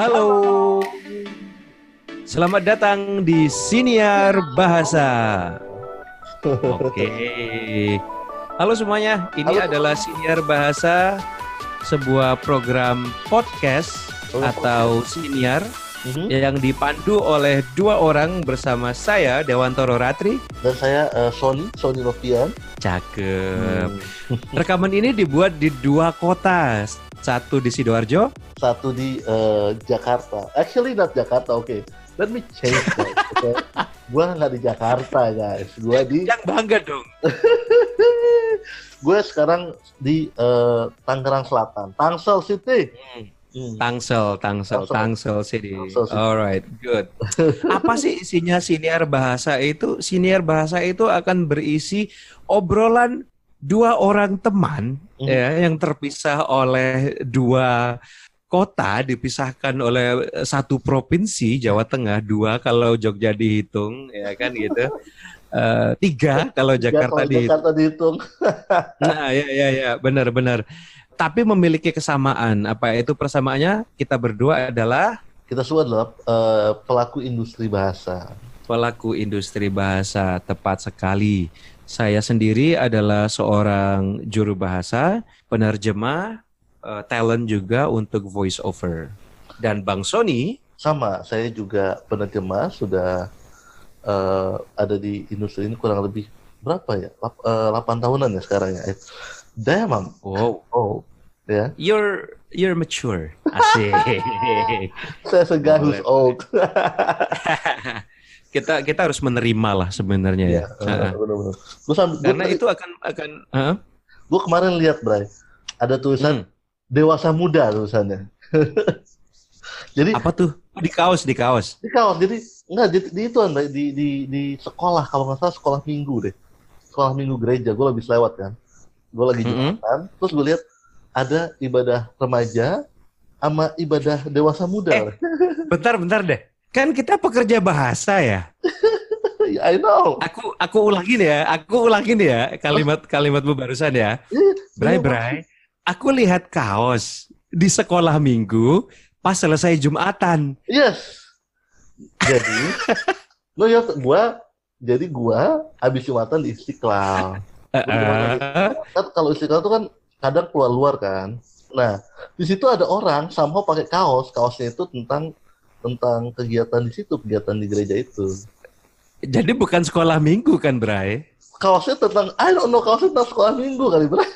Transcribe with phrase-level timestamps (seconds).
[0.00, 0.80] Halo.
[2.24, 5.04] Selamat datang di Siniar Bahasa.
[6.80, 7.04] Oke.
[8.56, 9.68] Halo semuanya, ini Halo.
[9.68, 11.20] adalah Siniar Bahasa,
[11.84, 15.60] sebuah program podcast Oh, atau siniar
[16.08, 16.32] Mhm.
[16.32, 20.40] yang dipandu oleh dua orang bersama saya Dewantoro Ratri.
[20.64, 22.48] Dan saya eh, Sony, Sony Novian.
[22.80, 24.00] Cakep.
[24.32, 24.40] Hmm.
[24.56, 26.88] Rekaman ini dibuat di dua kota,
[27.20, 30.52] satu di sidoarjo, Satu di eh, Jakarta.
[30.52, 31.80] Actually not Jakarta, oke.
[32.20, 33.08] Let me change that.
[33.32, 33.54] okay?
[34.12, 35.72] Gua nggak di Jakarta, guys.
[35.80, 37.06] Gua di yang bangga dong.
[39.00, 42.92] gue sekarang di eh, Tangerang Selatan, Tangsel City.
[43.50, 43.80] Hmm.
[43.80, 44.92] Tangsel, Tangsel, Tangsel.
[44.92, 45.72] Tangsel City.
[45.72, 46.20] Tangsel City.
[46.20, 47.08] Alright, good.
[47.64, 50.04] Apa sih isinya siniar bahasa itu?
[50.04, 52.12] Siniar bahasa itu akan berisi
[52.44, 53.24] obrolan
[53.56, 55.28] dua orang teman Hmm.
[55.28, 58.00] ya yang terpisah oleh dua
[58.50, 64.90] kota dipisahkan oleh satu provinsi Jawa Tengah dua kalau Jogja dihitung ya kan gitu
[65.50, 68.16] Eh, tiga kalau Ya, Jakarta kalau dihitung Jakarta dihitung.
[69.02, 70.62] Nah, ya ya ya, benar-benar.
[71.18, 72.64] Tapi memiliki kesamaan.
[72.70, 73.82] Apa itu persamaannya?
[73.98, 78.38] Kita berdua adalah Kita semua adalah eh, pelaku industri bahasa.
[78.70, 81.50] pelaku industri bahasa, tepat sekali.
[81.82, 86.46] Saya sendiri adalah seorang juru bahasa, penerjemah,
[86.84, 89.10] eh, talent juga untuk voice over.
[89.60, 93.28] Dan Bang Sony, Sama, saya juga penerjemah sudah
[94.04, 96.28] eh, ada di industri ini kurang lebih
[96.64, 97.10] berapa ya?
[97.20, 98.82] Lap- eh, 8 tahunan ya sekarang ya.
[99.56, 101.04] Damn, wow, old.
[101.50, 103.34] Ya, you're you're mature.
[103.50, 103.90] Asik.
[105.30, 106.46] saya segar who's old.
[108.54, 110.64] kita kita harus menerima lah sebenarnya ya.
[110.80, 111.10] Sambil,
[112.18, 113.74] gua, Karena itu akan akan Hah?
[114.30, 115.26] gua kemarin lihat, Bray,
[115.82, 116.48] ada tulisan Hmm.
[116.90, 118.26] Dewasa muda tulisannya.
[119.96, 120.50] jadi Apa tuh?
[120.74, 121.78] Oh, Di kaos, di kaos.
[121.82, 122.36] di kawan, jadi
[122.70, 123.38] enggak di, di itu
[123.70, 126.34] di, di di sekolah kalau nggak salah sekolah minggu deh,
[126.90, 127.70] sekolah minggu gereja.
[127.74, 128.52] Gue habis lewat kan,
[129.10, 129.78] gue lagi Mm-mm.
[129.78, 130.62] jumatan, terus gue lihat
[131.10, 132.86] ada ibadah remaja
[133.42, 134.94] sama ibadah dewasa muda.
[134.94, 135.16] Eh.
[135.66, 136.40] Bentar, bentar deh.
[136.70, 138.46] Kan kita pekerja bahasa ya.
[139.58, 140.22] I know.
[140.22, 141.42] Aku aku ulangin ya.
[141.50, 144.22] Aku ulangin ya kalimat kalimatmu barusan ya.
[144.78, 145.42] Bray, Bray.
[145.84, 148.86] Aku lihat kaos di sekolah minggu
[149.20, 150.56] pas selesai Jumatan.
[150.68, 151.20] Yes.
[152.20, 152.60] Jadi,
[153.58, 154.40] lo ya gua
[154.80, 157.44] jadi gua habis jumatan di Istiqlal.
[157.76, 158.72] Eh.
[158.96, 159.82] Kan kalau Istiqlal tuh kan
[160.20, 161.36] kadang keluar luar kan.
[161.76, 162.00] Nah,
[162.34, 165.36] di situ ada orang somehow pakai kaos, kaosnya itu tentang
[165.80, 168.26] tentang kegiatan di situ, kegiatan di gereja itu.
[169.20, 171.28] Jadi bukan sekolah minggu kan, Bray?
[171.60, 174.24] Kaosnya tentang I don't know kaosnya tentang sekolah minggu kali, Bro.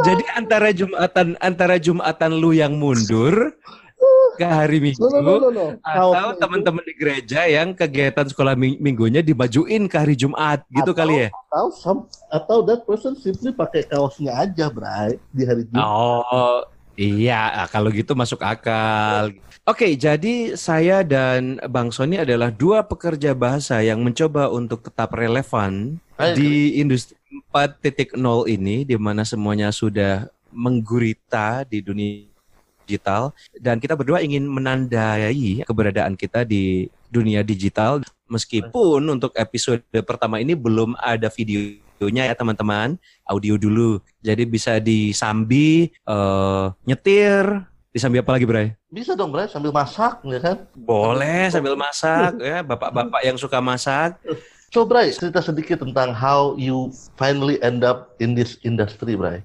[0.00, 3.54] Jadi antara Jumatan antara Jumatan lu yang mundur
[4.34, 5.66] ke hari Minggu No, no, no, no, no.
[5.82, 10.94] atau teman-teman di gereja yang kegiatan sekolah ming- minggunya dimajuin ke hari Jumat gitu Atau-
[10.94, 11.28] kali ya?
[11.50, 12.00] atau some,
[12.30, 15.82] atau that person simply pakai kaosnya aja, Bray, di hari Jumat.
[15.82, 16.62] Oh,
[16.94, 19.34] iya, ah, kalau gitu masuk akal.
[19.66, 25.98] Oke, jadi saya dan Bang Sony adalah dua pekerja bahasa yang mencoba untuk tetap relevan
[26.14, 27.17] Ayo, di industri
[27.52, 28.16] 4.0
[28.48, 32.24] ini, di mana semuanya sudah menggurita di dunia
[32.88, 40.40] digital, dan kita berdua ingin menandai keberadaan kita di dunia digital, meskipun untuk episode pertama
[40.40, 42.96] ini belum ada videonya ya teman-teman,
[43.28, 44.00] audio dulu.
[44.24, 47.44] Jadi bisa disambi, eh, nyetir,
[47.92, 48.72] disambi apa lagi Bray?
[48.88, 50.56] Bisa dong, Bray, sambil masak, ya kan?
[50.72, 54.16] Boleh sambil masak ya, bapak-bapak yang suka masak.
[54.68, 59.40] So, Bray, cerita sedikit tentang how you finally end up in this industry, Bray.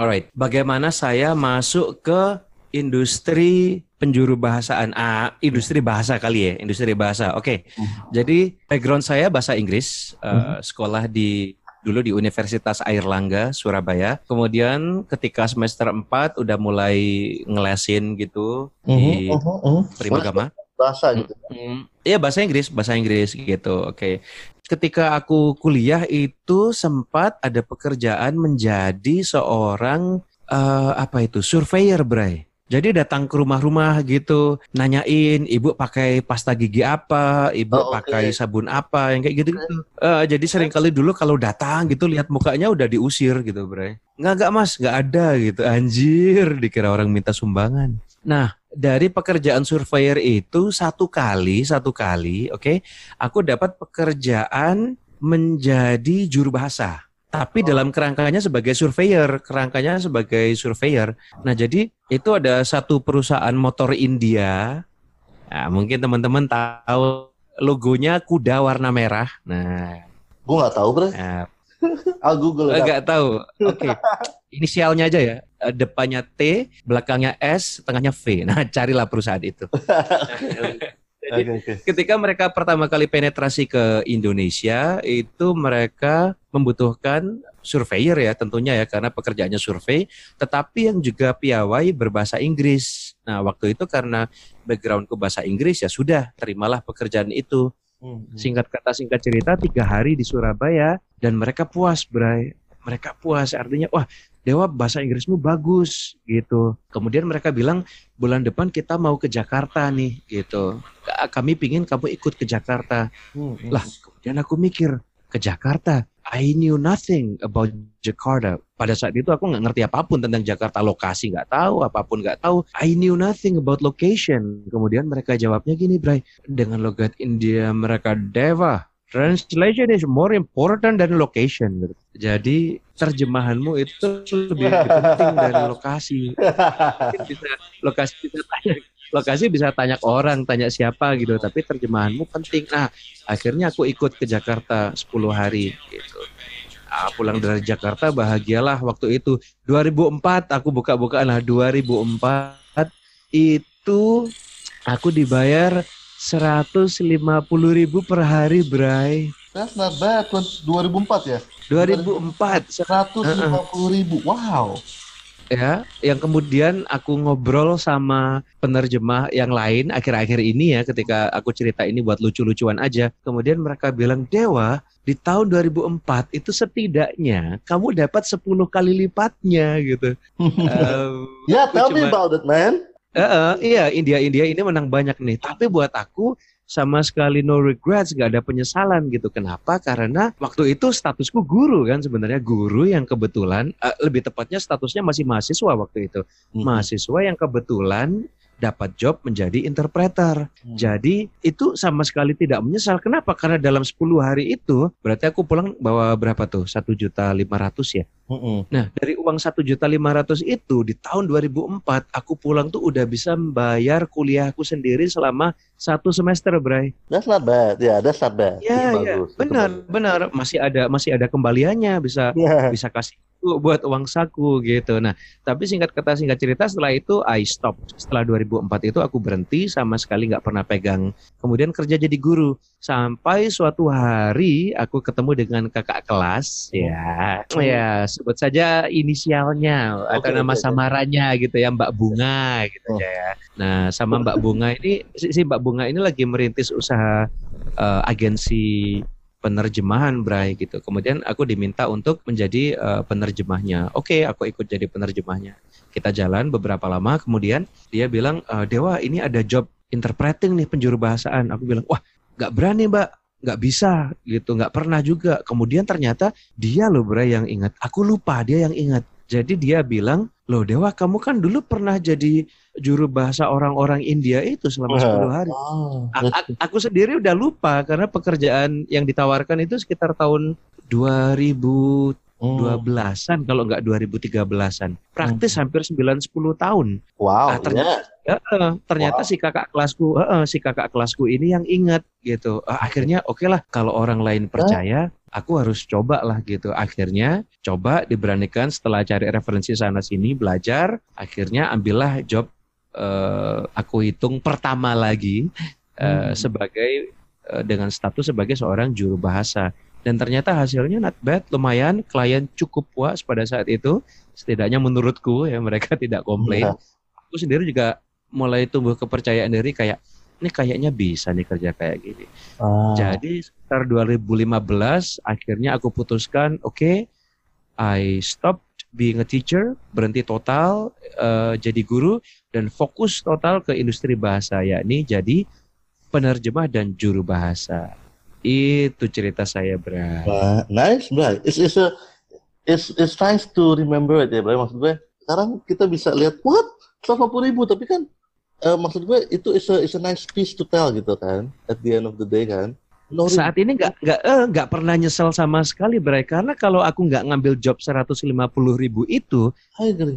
[0.00, 2.40] Alright, bagaimana saya masuk ke
[2.72, 4.96] industri penjuru bahasaan?
[4.96, 7.36] Ah, industri bahasa kali ya, industri bahasa.
[7.36, 7.68] Oke,
[8.08, 14.16] jadi background saya bahasa Inggris, eh, sekolah di dulu di Universitas Airlangga Surabaya.
[14.24, 16.96] Kemudian ketika semester 4 udah mulai
[17.44, 19.82] ngelesin gitu di Mhm, mhm, mhm.
[20.00, 20.48] Primagama.
[20.74, 21.32] Bahasa gitu.
[21.48, 23.86] Hmm, Iya bahasa Inggris, bahasa Inggris gitu.
[23.86, 24.20] Oke.
[24.64, 32.44] Ketika aku kuliah itu sempat ada pekerjaan menjadi seorang eh, apa itu surveyor, Bray.
[32.64, 38.00] Jadi datang ke rumah-rumah gitu, nanyain ibu pakai pasta gigi apa, ibu Oh, oke.
[38.00, 39.84] pakai sabun apa, yang kayak gitu-gitu.
[40.00, 44.00] Eh, jadi sering kali dulu kalau datang gitu lihat mukanya udah diusir gitu, Bray.
[44.16, 45.60] Nggak nggak mas, nggak ada gitu.
[45.60, 48.00] Anjir, dikira orang minta sumbangan.
[48.24, 52.80] Nah, dari pekerjaan surveyor itu satu kali, satu kali, oke,
[53.20, 57.04] aku dapat pekerjaan menjadi juru bahasa.
[57.34, 61.18] tapi dalam kerangkanya sebagai surveyor, kerangkanya sebagai surveyor.
[61.42, 64.86] Nah, jadi itu ada satu perusahaan motor India.
[65.50, 69.26] Nah, mungkin teman-teman tahu logonya kuda warna merah.
[69.42, 70.06] Nah,
[70.46, 71.08] Gue nggak tahu bre.
[71.10, 71.50] nah
[72.24, 72.72] Ah Google
[73.04, 73.42] tahu.
[73.64, 73.88] Oke.
[74.54, 75.36] Inisialnya aja ya.
[75.60, 78.46] Eh, Depannya T, belakangnya S, tengahnya V.
[78.46, 79.66] Nah, carilah perusahaan itu.
[79.70, 80.92] Jadi
[81.24, 81.72] Oke oke.
[81.88, 89.08] ketika mereka pertama kali penetrasi ke Indonesia itu mereka membutuhkan surveyor ya tentunya ya karena
[89.08, 90.04] pekerjaannya survei
[90.36, 93.16] tetapi yang juga piawai berbahasa Inggris.
[93.24, 94.28] Nah, waktu itu karena
[94.68, 97.72] backgroundku bahasa Inggris ya sudah terimalah pekerjaan itu.
[98.04, 98.28] Hmm.
[98.36, 102.52] Singkat kata singkat cerita tiga hari di Surabaya dan mereka puas, Bray.
[102.84, 104.04] Mereka puas artinya wah
[104.44, 106.76] Dewa bahasa Inggrismu bagus gitu.
[106.92, 107.80] Kemudian mereka bilang
[108.20, 110.84] bulan depan kita mau ke Jakarta nih gitu.
[111.00, 113.08] Ka- Kami pingin kamu ikut ke Jakarta.
[113.32, 113.56] Hmm.
[113.72, 115.00] Lah kemudian aku mikir
[115.34, 116.06] ke Jakarta.
[116.30, 118.56] I knew nothing about Jakarta.
[118.78, 122.22] Pada saat itu aku nggak ngerti apa pun tentang Jakarta, lokasi nggak tahu, apa pun
[122.22, 122.62] nggak tahu.
[122.78, 124.64] I knew nothing about location.
[124.70, 128.93] Kemudian mereka jawabnya gini, Bray, dengan logat India mereka Deva.
[129.14, 131.86] Translation is more important than location.
[132.18, 136.34] Jadi terjemahanmu itu lebih penting dari lokasi.
[137.22, 137.46] Bisa
[137.78, 138.74] lokasi bisa tanya
[139.14, 142.66] lokasi bisa tanya orang, tanya siapa gitu, tapi terjemahanmu penting.
[142.74, 142.90] Nah,
[143.30, 146.20] akhirnya aku ikut ke Jakarta 10 hari gitu.
[146.90, 152.90] Ah, pulang dari Jakarta bahagialah waktu itu 2004 aku buka-bukaan lah 2004
[153.30, 154.26] itu
[154.82, 155.86] aku dibayar
[156.24, 156.96] 150
[157.76, 160.26] ribu per hari Bray That's not bad.
[160.34, 161.38] 2004 ya.
[161.70, 164.18] 2004 150 ribu.
[164.26, 164.80] Wow.
[165.46, 171.84] ya yang kemudian aku ngobrol sama penerjemah yang lain akhir-akhir ini ya ketika aku cerita
[171.84, 178.24] ini buat lucu-lucuan aja kemudian mereka bilang Dewa di tahun 2004 itu setidaknya kamu dapat
[178.24, 178.40] 10
[178.72, 182.80] kali lipatnya gitu Em, Ya, aku tell me about it, man.
[183.14, 185.38] Eh, eh, iya India India ini menang banyak nih.
[185.38, 186.34] Tapi buat aku
[186.64, 189.30] sama sekali no regrets gak ada penyesalan gitu.
[189.30, 189.78] Kenapa?
[189.78, 192.42] Karena waktu itu statusku guru kan sebenarnya.
[192.42, 196.20] Guru yang kebetulan eh, lebih tepatnya statusnya masih mahasiswa waktu itu.
[196.54, 196.62] Hmm.
[196.66, 198.26] mahasiswa yang kebetulan
[198.58, 200.48] dapat job menjadi interpreter.
[200.48, 200.76] Hmm.
[200.76, 202.98] Jadi itu sama sekali tidak menyesal.
[203.02, 203.34] Kenapa?
[203.36, 206.64] Karena dalam 10 hari itu berarti aku pulang bawa berapa tuh?
[206.64, 208.04] Satu juta lima ratus ya.
[208.24, 208.64] Mm-mm.
[208.72, 213.04] Nah dari uang satu juta lima ratus itu di tahun 2004 aku pulang tuh udah
[213.04, 216.96] bisa membayar kuliahku sendiri selama satu semester, Bray.
[217.12, 217.76] That's not bad.
[217.76, 218.64] Ya, that's not bad.
[218.64, 220.18] Ya, bagus, itu benar, benar.
[220.32, 222.72] Masih ada masih ada kembaliannya bisa Ya.
[222.72, 224.96] bisa kasih itu buat uang saku gitu.
[225.04, 225.12] Nah,
[225.44, 227.76] tapi singkat kata singkat cerita setelah itu I stop.
[227.92, 231.12] Setelah 2004 itu aku berhenti sama sekali nggak pernah pegang.
[231.36, 237.44] Kemudian kerja jadi guru sampai suatu hari aku ketemu dengan kakak kelas ya.
[237.60, 240.62] Ya, sebut saja inisialnya atau nama oke.
[240.64, 243.00] samarannya gitu ya Mbak Bunga gitu Oh.
[243.00, 243.28] ya.
[243.60, 247.28] Nah, sama Mbak Bunga ini si, si Mbak Bunga ini lagi merintis usaha
[247.76, 249.00] eh, agensi
[249.44, 250.80] penerjemahan Bray gitu.
[250.80, 253.92] Kemudian aku diminta untuk menjadi eh, penerjemahnya.
[253.92, 255.60] Oke, aku ikut jadi penerjemahnya.
[255.92, 260.98] Kita jalan beberapa lama, kemudian dia bilang, "Eh, Dewa ini ada job interpreting nih penjuru
[260.98, 261.54] bahasaan.
[261.54, 262.02] Aku bilang, wah
[262.34, 263.14] nggak berani mbak,
[263.46, 265.38] nggak bisa gitu, nggak pernah juga.
[265.46, 267.78] Kemudian ternyata dia loh Bray yang ingat.
[267.78, 269.06] Aku lupa dia yang ingat.
[269.30, 272.44] Jadi dia bilang, loh Dewa kamu kan dulu pernah jadi
[272.76, 275.52] juru bahasa orang-orang India itu selama 10 hari.
[275.52, 280.52] Oh, A- a- aku sendiri udah lupa karena pekerjaan yang ditawarkan itu sekitar tahun
[282.44, 283.46] 2012-an hmm.
[283.46, 284.90] kalau nggak 2013-an.
[285.12, 286.88] Praktis hampir 9 10 tahun.
[287.16, 288.36] Wow, Ah, ternyata- ya.
[288.48, 289.28] Heeh, ternyata Wow.
[289.28, 292.64] si kakak kelasku, heeh, si kakak kelasku ini yang ingat gitu.
[292.64, 296.72] Ah, akhirnya oke lah kalau orang lain percaya, aku harus coba lah gitu.
[296.72, 302.48] Akhirnya coba diberanikan setelah cari referensi sana sini belajar, akhirnya ambillah job
[302.94, 305.50] eh, aku hitung pertama lagi
[305.98, 306.32] eh, Hmm.
[306.32, 307.10] sebagai
[307.44, 309.74] eh, dengan status sebagai seorang juru bahasa.
[310.04, 314.04] Dan ternyata hasilnya not bad, lumayan, klien cukup puas pada saat itu.
[314.36, 316.76] Setidaknya menurutku ya mereka tidak komplain Iya.
[317.16, 319.98] aku sendiri juga mulai tumbuh kepercayaan diri kayak
[320.42, 322.26] ini kayaknya bisa nih kerja kayak gini.
[322.60, 322.92] Ah.
[322.98, 327.08] Jadi sekitar 2015 akhirnya aku putuskan oke
[327.74, 332.22] I stopped being a teacher, berhenti total eh, jadi guru
[332.54, 335.42] dan fokus total ke industri bahasa yakni jadi
[336.10, 337.90] penerjemah dan juru bahasa.
[338.44, 340.22] Itu cerita saya, Bra.
[340.28, 341.40] Wah, nice, Bray.
[341.48, 341.96] It's, it's, a,
[342.68, 344.54] it's, it's nice to remember it ya, Bray.
[344.54, 346.68] Maksud gue, sekarang kita bisa lihat, what?
[347.08, 348.04] 150 ribu, tapi kan,
[348.60, 351.80] eh, maksud gue, itu is a, is a nice piece to tell gitu kan, at
[351.80, 352.76] the end of the day kan.
[353.12, 357.04] No saat ini nggak nggak eh, nggak pernah nyesel sama sekali Bray karena kalau aku
[357.04, 358.24] nggak ngambil job 150
[358.80, 359.52] ribu itu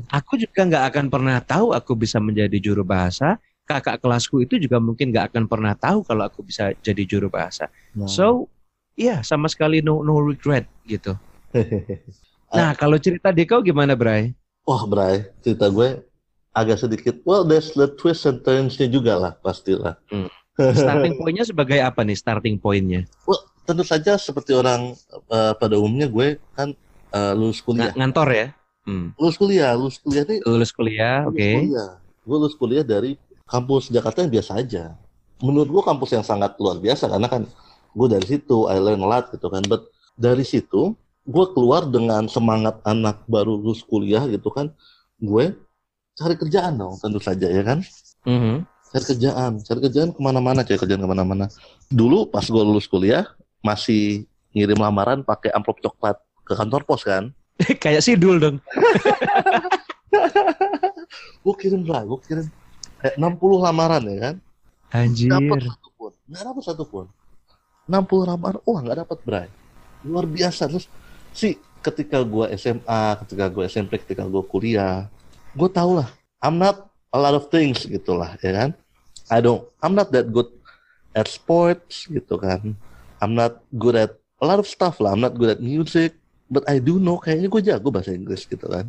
[0.07, 3.35] aku juga nggak akan pernah tahu aku bisa menjadi juru bahasa
[3.67, 7.67] kakak kelasku itu juga mungkin nggak akan pernah tahu kalau aku bisa jadi juru bahasa
[7.91, 8.07] Nah.
[8.07, 8.47] so
[8.95, 11.13] iya sama sekali no no regret gitu
[12.57, 14.31] nah kalau cerita Deko gimana Bray
[14.67, 16.03] Wah, Bray, cerita gue
[16.51, 19.95] agak sedikit, well, there's the twist and turns-nya juga lah, pastilah.
[20.11, 20.27] Hmm.
[20.75, 24.91] starting pointnya sebagai apa nih starting pointnya well, tentu saja seperti orang
[25.29, 26.73] eh, pada umumnya gue kan
[27.13, 27.93] eh, lulus kuliah.
[27.93, 28.47] Ng- ngantor ya
[28.87, 29.11] Hmm.
[29.19, 31.91] Lulus kuliah, lulus kuliah nih, lulus kuliah lulus oke kuliah.
[32.23, 34.83] Gue lulus kuliah dari kampus Jakarta yang biasa aja.
[35.39, 37.47] Menurut gue kampus yang sangat luar biasa karena kan
[37.97, 39.63] gue dari situ, I learn a lot gitu kan.
[39.65, 39.87] But
[40.19, 40.93] dari situ,
[41.25, 44.69] gue keluar dengan semangat anak baru lulus kuliah gitu kan.
[45.17, 45.55] Gue
[46.19, 47.79] cari kerjaan dong, tentu saja ya kan.
[48.27, 48.67] Mhm.
[48.87, 51.51] cari kerjaan, cari kerjaan ke mana-mana, cari kerjaan ke mana-mana.
[51.91, 53.27] Dulu pas gue lulus kuliah
[53.59, 54.23] masih
[54.55, 56.15] ngirim lamaran pakai amplop coklat
[56.47, 57.35] ke kantor pos kan.
[57.83, 58.57] kayak sidul dong
[61.43, 62.45] Gue kirim lah, gue kirim
[63.01, 64.35] kayak 60 lamaran ya kan.
[64.87, 67.05] anjir Dapat satu pun, nggak dapat satu pun.
[67.87, 69.49] 60 lamaran, wah nggak dapat Bray.
[70.03, 70.87] Luar biasa terus
[71.31, 75.07] sih ketika gue SMA, ketika gue SMP, ketika gue kuliah,
[75.55, 76.09] gue tau lah,
[76.43, 78.69] I'm not a lot of things gitulah ya kan.
[79.27, 80.47] I don't, I'm not that good
[81.11, 82.75] at sports gitu kan.
[83.19, 85.11] I'm not good at a lot of stuff lah.
[85.11, 86.15] I'm not good at music,
[86.47, 88.87] but I do know kayaknya gue jago bahasa Inggris gitu kan.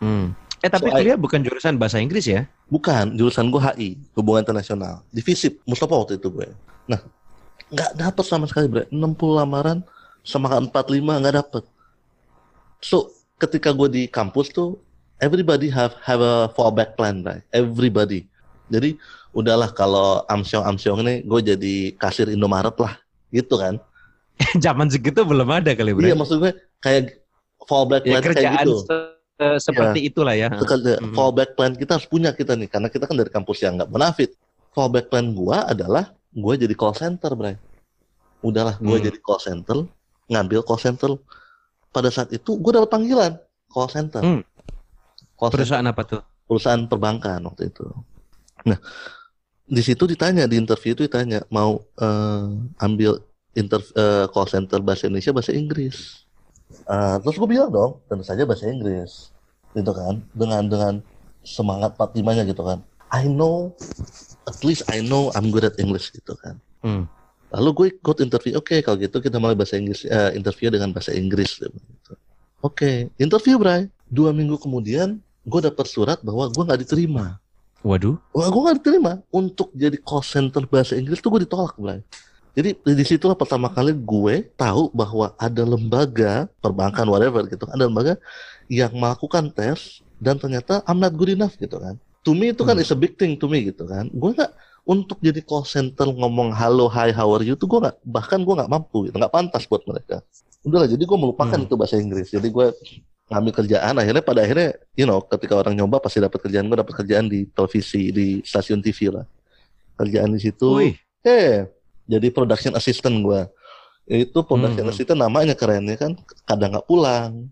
[0.00, 0.32] Hmm.
[0.60, 2.44] Eh tapi So, I- kuliah bukan jurusan bahasa Inggris ya?
[2.68, 5.00] Bukan, jurusan gue HI, hubungan internasional.
[5.08, 6.52] Di FISIP, Mustafa waktu itu gue.
[6.84, 7.00] Nah,
[7.72, 8.84] nggak dapet sama sekali, bre.
[8.92, 9.80] 60 lamaran,
[10.20, 11.64] sama 45 nggak dapet.
[12.84, 14.76] So, ketika gue di kampus tuh,
[15.16, 17.40] everybody have have a fallback plan, bre.
[17.56, 18.28] Everybody.
[18.68, 19.00] Jadi,
[19.32, 23.00] udahlah kalau amsyong-amsyong ini, gue jadi kasir Indomaret lah.
[23.32, 23.80] Gitu kan.
[24.64, 26.04] Zaman segitu belum ada kali bro.
[26.04, 26.52] Iya, maksud gue
[26.84, 27.16] kayak
[27.64, 28.76] fallback ya plan kayak gitu.
[29.40, 30.52] Eh, seperti itulah ya.
[30.52, 31.16] Mhm.
[31.16, 34.30] fallback plan kita harus punya kita nih karena kita kan dari kampus yang nggak benefit
[34.70, 37.56] fallback plan gua adalah gua jadi call center bray
[38.40, 39.06] udahlah gua Hmm.
[39.06, 39.76] jadi call center
[40.26, 41.10] ngambil call center
[41.90, 43.32] pada saat itu gua dapat panggilan
[43.66, 44.42] call center Hmm.
[45.34, 46.20] call center, Perusahaan apa tuh?
[46.44, 47.86] perusahaan perbankan waktu itu
[48.60, 48.76] nah
[49.64, 52.46] di situ ditanya di interview itu ditanya mau eh,
[52.78, 56.26] ambil inter eh, call center bahasa Indonesia bahasa Inggris
[56.70, 59.30] Eh, terus gue bilang dong tentu saja bahasa Inggris
[59.70, 60.94] gitu kan dengan dengan
[61.42, 63.74] semangat 45 nya gitu kan I know
[64.42, 67.04] at least I know I'm good at English gitu kan Hmm.
[67.52, 71.12] lalu gue ikut interview oke kalau gitu kita mulai bahasa Inggris eh, interview dengan bahasa
[71.12, 72.12] Inggris gitu.
[72.58, 77.38] oke interview Bray dua minggu kemudian gue dapat surat bahwa gue nggak diterima
[77.80, 78.20] Waduh.
[78.36, 82.04] Wah, gue gak diterima untuk jadi call center bahasa Inggris tuh gue ditolak, Bray.
[82.60, 88.20] Jadi di situlah pertama kali gue tahu bahwa ada lembaga perbankan whatever gitu, ada lembaga
[88.68, 91.96] yang melakukan tes dan ternyata I'm not good enough gitu kan.
[92.28, 92.84] To me itu kan Hmm.
[92.84, 94.12] is a big thing to me gitu kan.
[94.12, 94.52] Gue nggak
[94.84, 98.52] untuk jadi call center ngomong halo hi how are you tuh gue nggak bahkan gue
[98.52, 100.20] nggak mampu gitu, nggak pantas buat mereka.
[100.60, 101.64] Udahlah, jadi gue melupakan Hmm.
[101.64, 102.28] itu bahasa Inggris.
[102.28, 102.66] Jadi gue
[103.30, 106.92] ngambil kerjaan akhirnya pada akhirnya you know ketika orang nyoba pasti dapat kerjaan gue dapat
[106.98, 109.22] kerjaan di televisi di stasiun TV lah
[109.94, 110.66] kerjaan di situ
[111.22, 111.70] eh
[112.10, 113.46] jadi production assistant gue
[114.10, 114.90] itu production Hmm.
[114.90, 117.46] assistant namanya keren ya kan kadang nggak pulang.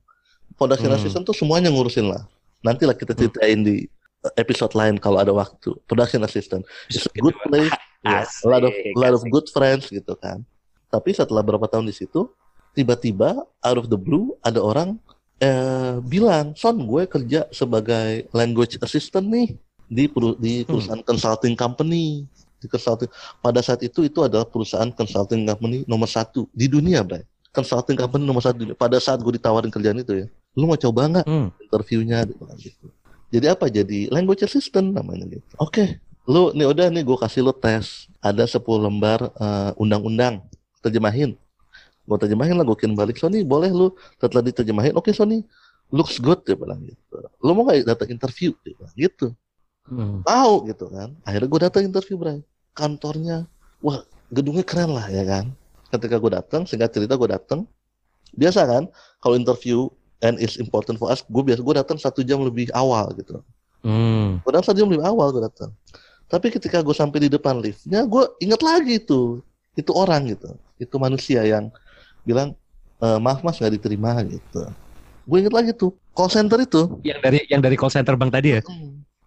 [0.58, 0.98] Production Hmm.
[0.98, 2.26] assistant tuh semuanya ngurusin lah.
[2.66, 3.86] Nantilah kita ceritain di
[4.34, 5.78] episode lain kalau ada waktu.
[5.86, 6.66] Production assistant.
[6.90, 7.70] It's a good place.
[8.02, 10.42] Ya, a lot of a lot of good friends gitu kan.
[10.90, 12.26] Tapi setelah beberapa tahun di situ
[12.74, 14.98] tiba-tiba out of the blue ada orang
[15.38, 19.54] eh, bilang son gue kerja sebagai language assistant nih
[19.86, 22.26] di peru- di perusahaan consulting company
[22.58, 27.22] di consulting pada saat itu itu adalah perusahaan consulting company nomor satu di dunia Bray
[27.48, 28.78] consulting company nomor satu di dunia.
[28.78, 30.26] pada saat gue ditawarin kerjaan itu ya
[30.58, 31.48] lu mau coba nggak Hmm.
[31.62, 32.26] interviewnya
[32.58, 32.90] gitu.
[33.28, 33.68] Jadi apa?
[33.68, 35.44] Jadi language assistant namanya gitu.
[35.60, 38.08] Oke, lu nih udah nih gue kasih lu tes.
[38.18, 40.40] Ada 10 lembar eh, undang-undang
[40.80, 41.36] terjemahin.
[42.08, 43.44] Gue terjemahin lah, gue kirim balik Sony.
[43.44, 45.44] Boleh lu setelah diterjemahin, oke Sony,
[45.92, 47.20] looks good dia bilang gitu.
[47.44, 48.56] Lu mau nggak datang interview?
[48.64, 49.26] Dia bilang gitu.
[49.88, 50.21] Hmm.
[50.23, 51.16] Mau gitu kan.
[51.25, 52.40] Akhirnya gue datang interview Bray.
[52.76, 53.49] Kantornya,
[53.80, 55.50] wah gedungnya keren lah ya kan.
[55.88, 57.64] Ketika gue datang, singkat cerita gue datang.
[58.37, 58.85] Biasa kan,
[59.25, 59.88] kalau interview
[60.21, 63.40] and it's important for us, gue biasa gue datang satu jam lebih awal gitu.
[63.80, 64.38] Hmm.
[64.45, 65.73] Gue datang satu jam lebih awal gue datang.
[66.28, 69.40] Tapi ketika gue sampai di depan liftnya, gue inget lagi itu,
[69.80, 71.73] itu orang gitu, itu manusia yang
[72.21, 72.52] bilang
[73.00, 74.68] e, maaf mas nggak diterima gitu.
[75.25, 78.61] Gue inget lagi tuh, call center itu, Yang dari yang dari call center bank tadi
[78.61, 78.62] ya?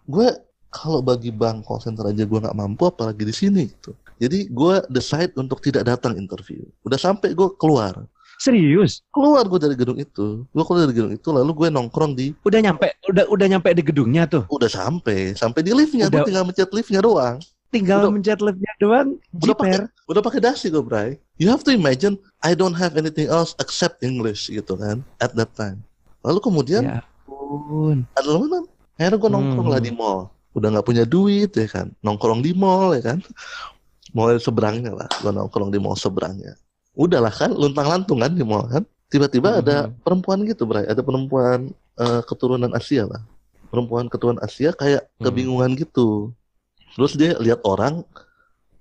[0.02, 0.28] gue
[0.72, 3.92] kalau bagi bank call center aja gue nggak mampu, apalagi di sini gitu.
[4.16, 6.64] Jadi gue decide untuk tidak datang interview.
[6.82, 8.08] Udah sampai gue keluar.
[8.38, 9.04] Serius?
[9.12, 10.42] Keluar gue dari gedung itu.
[10.48, 13.82] Gue keluar dari gedung itu lalu gue nongkrong di Udah nyampe, udah udah nyampe di
[13.84, 14.42] gedungnya tuh.
[14.48, 16.08] udah sampai, sampai di liftnya.
[16.08, 17.36] Gue Udah- tinggal mencet liftnya doang.
[17.68, 19.82] Tinggal Udah- mencet liftnya doang, Udah pakai jiper.
[20.08, 21.10] udah pakai dasi gue, Bray.
[21.36, 25.52] You have to imagine I don't have anything else except English gitu kan at that
[25.54, 25.80] time.
[26.20, 28.04] Lalu kemudian Ya ampun.
[28.12, 28.58] ada mana?
[28.94, 29.74] Akhirnya gue nongkrong Hmm.
[29.74, 30.30] lah di mall.
[30.52, 33.18] Udah nggak punya duit ya kan, nongkrong di mall ya kan.
[34.12, 36.52] Mall seberangnya lah, gue nongkrong di mall seberangnya.
[36.92, 38.84] Udahlah kan, luntang lantung kan di mall kan.
[39.08, 39.96] Tiba-tiba ada Hmm.
[40.04, 40.84] perempuan gitu, Bray.
[40.84, 43.20] Ada perempuan eh, keturunan Asia lah.
[43.68, 45.28] Perempuan keturunan Asia kayak Hmm.
[45.28, 46.32] kebingungan gitu.
[46.96, 48.04] Terus dia lihat orang,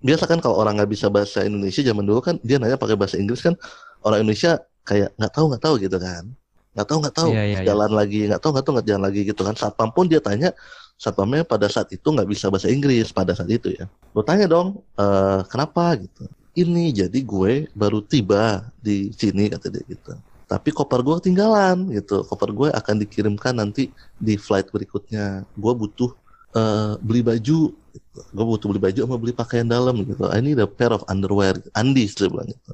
[0.02, 3.16] biasa kan kalau orang nggak bisa bahasa Indonesia zaman dulu kan dia nanya pakai bahasa
[3.22, 3.54] Inggris kan
[4.02, 6.26] orang Indonesia kayak nggak tahu nggak tahu gitu kan
[6.72, 7.32] nggak tahu nggak tahu.
[7.36, 7.66] Iya, iya, iya.
[7.68, 9.56] jalan lagi nggak tahu nggak tahu nggak jalan lagi gitu kan.
[9.60, 10.50] Satpam pun dia tanya
[10.96, 13.86] satpamnya pada saat itu nggak bisa bahasa Inggris pada saat itu ya.
[14.16, 16.28] Lo tanya dong "Eh, kenapa gitu.
[16.52, 20.12] Ini jadi gue baru tiba di sini kata dia gitu.
[20.48, 22.24] Tapi koper gue ketinggalan gitu.
[22.28, 25.48] Koper gue akan dikirimkan nanti di flight berikutnya.
[25.56, 26.12] Gue butuh
[26.56, 27.60] eh, beli baju
[27.92, 28.20] gitu.
[28.36, 30.28] gue butuh beli baju sama beli pakaian dalam gitu.
[30.32, 31.56] I need a pair of underwear.
[31.76, 32.72] Undies dia bilang gitu.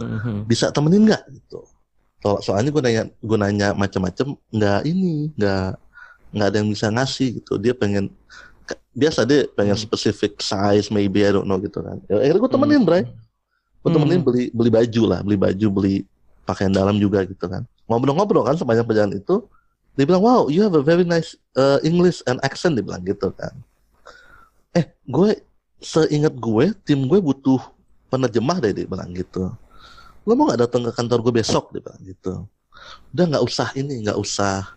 [0.00, 0.48] Mhm.
[0.48, 1.68] bisa temenin nggak gitu
[2.22, 5.68] so, soalnya gue nanya gue nanya macam-macam nggak ini nggak
[6.32, 7.58] nggak ada yang bisa ngasih gitu.
[7.60, 8.08] Dia pengen
[8.96, 9.84] biasa dia pengen Hmm.
[9.84, 12.00] specific size maybe I don't know gitu kan.
[12.08, 13.04] Ya, akhirnya gue temenin Bray.
[13.82, 14.26] Gue temenin Hmm.
[14.30, 15.94] beli beli baju lah beli baju beli
[16.46, 17.66] pakaian dalam juga gitu kan.
[17.90, 19.42] Ngobrol-ngobrol kan sepanjang perjalanan itu
[19.92, 23.28] dia bilang wow you have a very nice uh, English and accent dia bilang gitu
[23.34, 23.52] kan.
[24.72, 25.36] Eh gue
[25.82, 27.60] seingat gue tim gue butuh
[28.08, 29.50] penerjemah deh dia bilang gitu
[30.22, 31.74] lo mau nggak datang ke kantor gue besok?
[31.74, 32.32] Dia bilang gitu.
[33.14, 34.74] Udah nggak usah ini nggak usah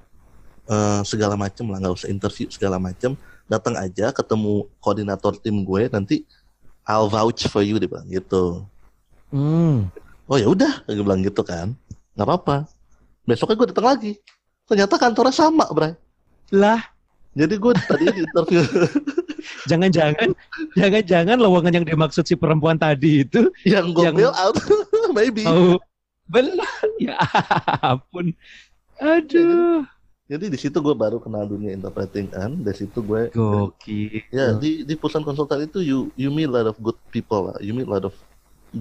[0.69, 3.13] eh, segala macem lah nggak usah interview segala macem.
[3.45, 6.25] Datang aja ketemu koordinator tim gue nanti
[6.85, 8.65] I'll vouch for you dia bilang gitu.
[9.33, 9.89] Hmm.
[10.29, 11.73] oh ya udah gue bilang gitu kan.
[12.17, 12.57] Nggak apa-apa.
[13.25, 14.13] Besoknya gue datang lagi.
[14.65, 15.93] Ternyata kantornya sama Bray.
[16.53, 16.81] Lah,
[17.33, 18.61] jadi gue tadi di interview.
[19.69, 20.33] Jangan-jangan
[20.77, 24.57] jangan-jangan lowongan yang dimaksud si perempuan tadi itu yang gue Yang- out
[25.11, 25.43] maybe.
[25.43, 25.77] Mau
[26.25, 27.17] belang ya
[27.83, 28.33] ampun.
[28.97, 29.85] Aduh.
[30.25, 32.57] Jadi di situ gue baru kenal dunia interpreting kan?
[32.57, 34.25] Dari situ gue gokil.
[34.33, 37.57] Ya di di perusahaan konsultan itu you you meet a lot of good people lah.
[37.61, 38.15] You meet a lot of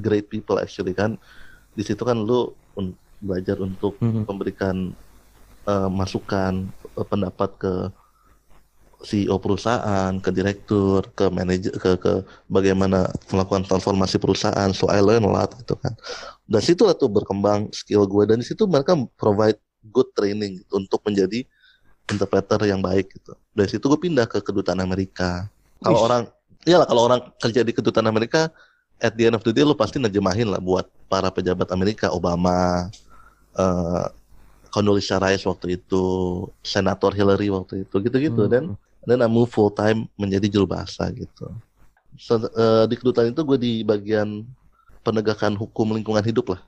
[0.01, 1.21] great people actually kan.
[1.77, 4.25] Di situ kan lu un- belajar untuk Mhm.
[4.25, 4.77] memberikan
[5.65, 7.73] eh, masukan eh, pendapat ke
[9.05, 14.73] CEO perusahaan, ke direktur, ke manajer, ke ke bagaimana melakukan transformasi perusahaan.
[14.73, 15.93] So I learn a lot gitu kan.
[16.49, 19.61] Dan situ tuh berkembang skill gue dan di situ mereka provide
[19.93, 21.45] good training gitu, untuk menjadi
[22.09, 23.37] interpreter yang baik gitu.
[23.53, 25.53] Dari situ gue pindah ke kedutaan Amerika.
[25.85, 26.25] Kalau orang,
[26.65, 28.49] iyalah kalau orang kerja di kedutaan Amerika,
[29.05, 32.89] at the end of the day lu pasti nerjemahin lah buat para pejabat Amerika, Obama,
[33.61, 34.09] eh
[34.75, 36.03] Condoleezza Rice waktu itu,
[36.67, 38.51] Senator Hillary waktu itu, gitu-gitu.
[38.51, 38.51] Hmm.
[38.51, 38.65] Dan
[39.05, 41.49] dan I move full time menjadi juru bahasa gitu.
[42.17, 44.47] So, eh, di kedutaan itu gue di bagian
[45.05, 46.61] penegakan hukum lingkungan hidup lah,